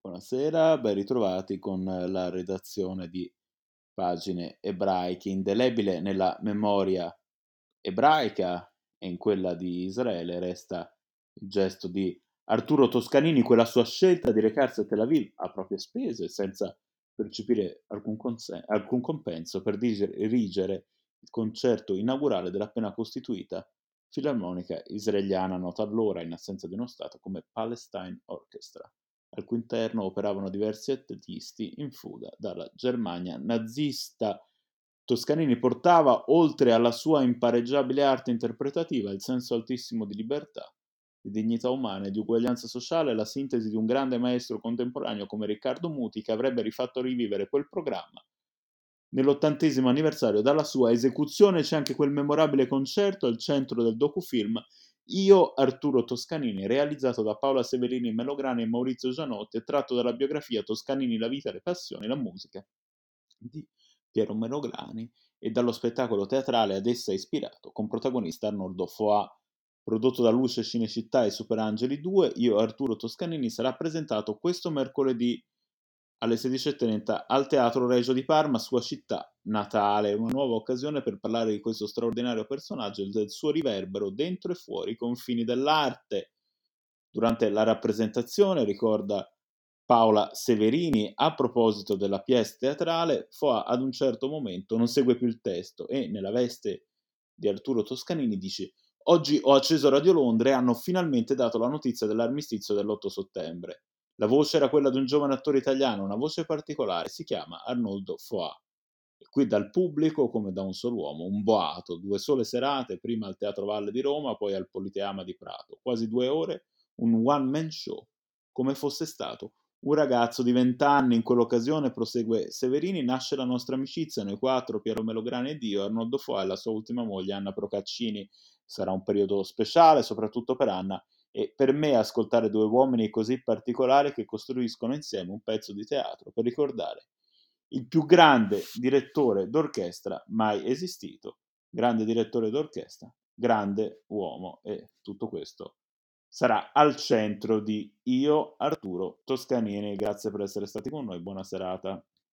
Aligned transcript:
Buonasera, 0.00 0.78
ben 0.78 0.94
ritrovati 0.94 1.58
con 1.58 1.82
la 1.84 2.30
redazione 2.30 3.08
di 3.08 3.30
Pagine 3.92 4.58
Ebraiche, 4.60 5.28
indelebile 5.28 6.00
nella 6.00 6.38
memoria 6.42 7.12
ebraica 7.80 8.72
e 8.96 9.08
in 9.08 9.16
quella 9.16 9.54
di 9.54 9.84
Israele 9.84 10.38
resta 10.38 10.88
il 11.40 11.48
gesto 11.48 11.88
di 11.88 12.16
Arturo 12.44 12.86
Toscanini, 12.86 13.42
quella 13.42 13.64
sua 13.64 13.84
scelta 13.84 14.30
di 14.30 14.40
recarsi 14.40 14.80
a 14.80 14.84
Tel 14.86 15.00
Aviv 15.00 15.32
a 15.34 15.50
proprie 15.50 15.78
spese, 15.78 16.28
senza 16.28 16.78
percepire 17.12 17.82
alcun, 17.88 18.16
consen- 18.16 18.62
alcun 18.68 19.00
compenso, 19.00 19.62
per 19.62 19.78
dirigere 19.78 20.74
il 21.18 21.28
concerto 21.28 21.96
inaugurale 21.96 22.50
dell'appena 22.50 22.94
costituita 22.94 23.68
Filarmonica 24.10 24.80
israeliana, 24.86 25.56
nota 25.56 25.82
allora, 25.82 26.22
in 26.22 26.32
assenza 26.32 26.68
di 26.68 26.74
uno 26.74 26.86
Stato, 26.86 27.18
come 27.18 27.44
Palestine 27.50 28.20
Orchestra. 28.26 28.90
Al 29.38 29.44
cui 29.44 29.58
interno 29.58 30.02
operavano 30.02 30.50
diversi 30.50 30.90
artisti 30.90 31.74
in 31.76 31.92
fuga 31.92 32.28
dalla 32.36 32.68
Germania 32.74 33.38
nazista. 33.40 34.44
Toscanini 35.04 35.56
portava, 35.60 36.24
oltre 36.26 36.72
alla 36.72 36.90
sua 36.90 37.22
impareggiabile 37.22 38.02
arte 38.02 38.32
interpretativa, 38.32 39.12
il 39.12 39.22
senso 39.22 39.54
altissimo 39.54 40.06
di 40.06 40.16
libertà, 40.16 40.74
di 41.20 41.30
dignità 41.30 41.70
umana 41.70 42.08
e 42.08 42.10
di 42.10 42.18
uguaglianza 42.18 42.66
sociale, 42.66 43.14
la 43.14 43.24
sintesi 43.24 43.68
di 43.68 43.76
un 43.76 43.86
grande 43.86 44.18
maestro 44.18 44.58
contemporaneo 44.58 45.26
come 45.26 45.46
Riccardo 45.46 45.88
Muti, 45.88 46.20
che 46.20 46.32
avrebbe 46.32 46.62
rifatto 46.62 47.00
rivivere 47.00 47.48
quel 47.48 47.68
programma. 47.68 48.20
Nell'ottantesimo 49.10 49.88
anniversario 49.88 50.40
dalla 50.42 50.64
sua 50.64 50.90
esecuzione 50.90 51.62
c'è 51.62 51.76
anche 51.76 51.94
quel 51.94 52.10
memorabile 52.10 52.66
concerto 52.66 53.26
al 53.26 53.38
centro 53.38 53.84
del 53.84 53.96
docufilm 53.96 54.60
io, 55.10 55.54
Arturo 55.54 56.04
Toscanini, 56.04 56.66
realizzato 56.66 57.22
da 57.22 57.34
Paola 57.36 57.62
Severini 57.62 58.12
Melograni 58.12 58.62
e 58.62 58.66
Maurizio 58.66 59.10
Gianotti, 59.10 59.62
tratto 59.64 59.94
dalla 59.94 60.12
biografia 60.12 60.62
Toscanini, 60.62 61.16
la 61.16 61.28
vita, 61.28 61.50
le 61.52 61.60
passioni, 61.62 62.06
la 62.06 62.16
musica 62.16 62.66
di 63.38 63.66
Piero 64.10 64.34
Melograni 64.34 65.10
e 65.38 65.50
dallo 65.50 65.72
spettacolo 65.72 66.26
teatrale 66.26 66.76
ad 66.76 66.86
essa 66.86 67.12
ispirato, 67.12 67.70
con 67.72 67.88
protagonista 67.88 68.48
Arnoldo 68.48 68.86
Foà. 68.86 69.26
Prodotto 69.82 70.22
da 70.22 70.28
Luce 70.28 70.62
Cinecittà 70.62 71.24
e 71.24 71.30
Superangeli 71.30 71.98
2, 72.00 72.32
Io, 72.36 72.58
Arturo 72.58 72.96
Toscanini 72.96 73.48
sarà 73.48 73.74
presentato 73.74 74.36
questo 74.36 74.70
mercoledì 74.70 75.42
alle 76.18 76.34
16.30 76.34 77.24
al 77.26 77.46
Teatro 77.46 77.86
Regio 77.86 78.12
di 78.12 78.24
Parma, 78.24 78.58
sua 78.58 78.80
città 78.80 79.32
natale, 79.42 80.14
una 80.14 80.30
nuova 80.30 80.54
occasione 80.54 81.02
per 81.02 81.18
parlare 81.18 81.52
di 81.52 81.60
questo 81.60 81.86
straordinario 81.86 82.46
personaggio 82.46 83.02
e 83.02 83.08
del 83.08 83.30
suo 83.30 83.50
riverbero 83.50 84.10
dentro 84.10 84.52
e 84.52 84.56
fuori 84.56 84.92
i 84.92 84.96
confini 84.96 85.44
dell'arte. 85.44 86.32
Durante 87.10 87.48
la 87.50 87.62
rappresentazione, 87.62 88.64
ricorda 88.64 89.26
Paola 89.84 90.30
Severini, 90.32 91.10
a 91.14 91.34
proposito 91.34 91.96
della 91.96 92.20
pièce 92.20 92.56
teatrale, 92.58 93.28
Foa 93.30 93.64
ad 93.64 93.80
un 93.80 93.92
certo 93.92 94.28
momento 94.28 94.76
non 94.76 94.86
segue 94.86 95.16
più 95.16 95.26
il 95.26 95.40
testo 95.40 95.88
e, 95.88 96.08
nella 96.08 96.30
veste 96.30 96.88
di 97.32 97.48
Arturo 97.48 97.82
Toscanini, 97.82 98.36
dice 98.36 98.74
Oggi 99.04 99.40
ho 99.42 99.54
acceso 99.54 99.88
Radio 99.88 100.12
Londra 100.12 100.50
e 100.50 100.52
hanno 100.52 100.74
finalmente 100.74 101.34
dato 101.34 101.56
la 101.56 101.68
notizia 101.68 102.06
dell'armistizio 102.06 102.74
dell'8 102.74 103.06
settembre. 103.06 103.84
La 104.20 104.26
voce 104.26 104.56
era 104.56 104.68
quella 104.68 104.90
di 104.90 104.98
un 104.98 105.06
giovane 105.06 105.34
attore 105.34 105.58
italiano, 105.58 106.04
una 106.04 106.16
voce 106.16 106.44
particolare, 106.44 107.08
si 107.08 107.24
chiama 107.24 107.62
Arnoldo 107.64 108.16
Foà. 108.18 108.50
E 109.16 109.26
qui 109.30 109.46
dal 109.46 109.70
pubblico, 109.70 110.28
come 110.28 110.52
da 110.52 110.62
un 110.62 110.72
solo 110.72 110.96
uomo, 110.96 111.24
un 111.24 111.42
boato, 111.42 111.96
due 111.96 112.18
sole 112.18 112.44
serate, 112.44 112.98
prima 112.98 113.26
al 113.26 113.36
Teatro 113.36 113.66
Valle 113.66 113.90
di 113.90 114.00
Roma, 114.00 114.36
poi 114.36 114.54
al 114.54 114.68
Politeama 114.68 115.24
di 115.24 115.36
Prato, 115.36 115.78
quasi 115.82 116.08
due 116.08 116.28
ore, 116.28 116.66
un 116.96 117.22
one-man 117.24 117.70
show, 117.70 118.06
come 118.50 118.74
fosse 118.74 119.06
stato 119.06 119.52
un 119.80 119.94
ragazzo 119.94 120.42
di 120.42 120.50
vent'anni, 120.50 121.14
in 121.14 121.22
quell'occasione, 121.22 121.92
prosegue 121.92 122.50
Severini, 122.50 123.04
nasce 123.04 123.36
la 123.36 123.44
nostra 123.44 123.76
amicizia, 123.76 124.24
noi 124.24 124.36
quattro, 124.36 124.80
Piero 124.80 125.04
Melograni 125.04 125.50
ed 125.50 125.62
io, 125.62 125.84
Arnoldo 125.84 126.18
Foà 126.18 126.42
e 126.42 126.46
la 126.46 126.56
sua 126.56 126.72
ultima 126.72 127.04
moglie 127.04 127.34
Anna 127.34 127.52
Procaccini. 127.52 128.28
Sarà 128.64 128.90
un 128.90 129.04
periodo 129.04 129.44
speciale, 129.44 130.02
soprattutto 130.02 130.56
per 130.56 130.68
Anna, 130.68 131.02
e 131.30 131.52
per 131.54 131.72
me 131.72 131.96
ascoltare 131.96 132.50
due 132.50 132.64
uomini 132.64 133.10
così 133.10 133.42
particolari 133.42 134.12
che 134.12 134.24
costruiscono 134.24 134.94
insieme 134.94 135.32
un 135.32 135.40
pezzo 135.40 135.72
di 135.72 135.84
teatro 135.84 136.30
per 136.30 136.44
ricordare 136.44 137.08
il 137.68 137.86
più 137.86 138.06
grande 138.06 138.62
direttore 138.74 139.48
d'orchestra 139.48 140.22
mai 140.28 140.68
esistito, 140.68 141.38
grande 141.68 142.04
direttore 142.04 142.50
d'orchestra, 142.50 143.12
grande 143.34 144.04
uomo 144.06 144.60
e 144.62 144.92
tutto 145.02 145.28
questo 145.28 145.76
sarà 146.28 146.72
al 146.72 146.94
centro 146.96 147.60
di 147.60 147.92
Io 148.04 148.54
Arturo 148.58 149.20
Toscanini. 149.24 149.96
Grazie 149.96 150.30
per 150.30 150.42
essere 150.42 150.66
stati 150.66 150.90
con 150.90 151.06
noi, 151.06 151.20
buona 151.20 151.42
serata. 151.42 152.04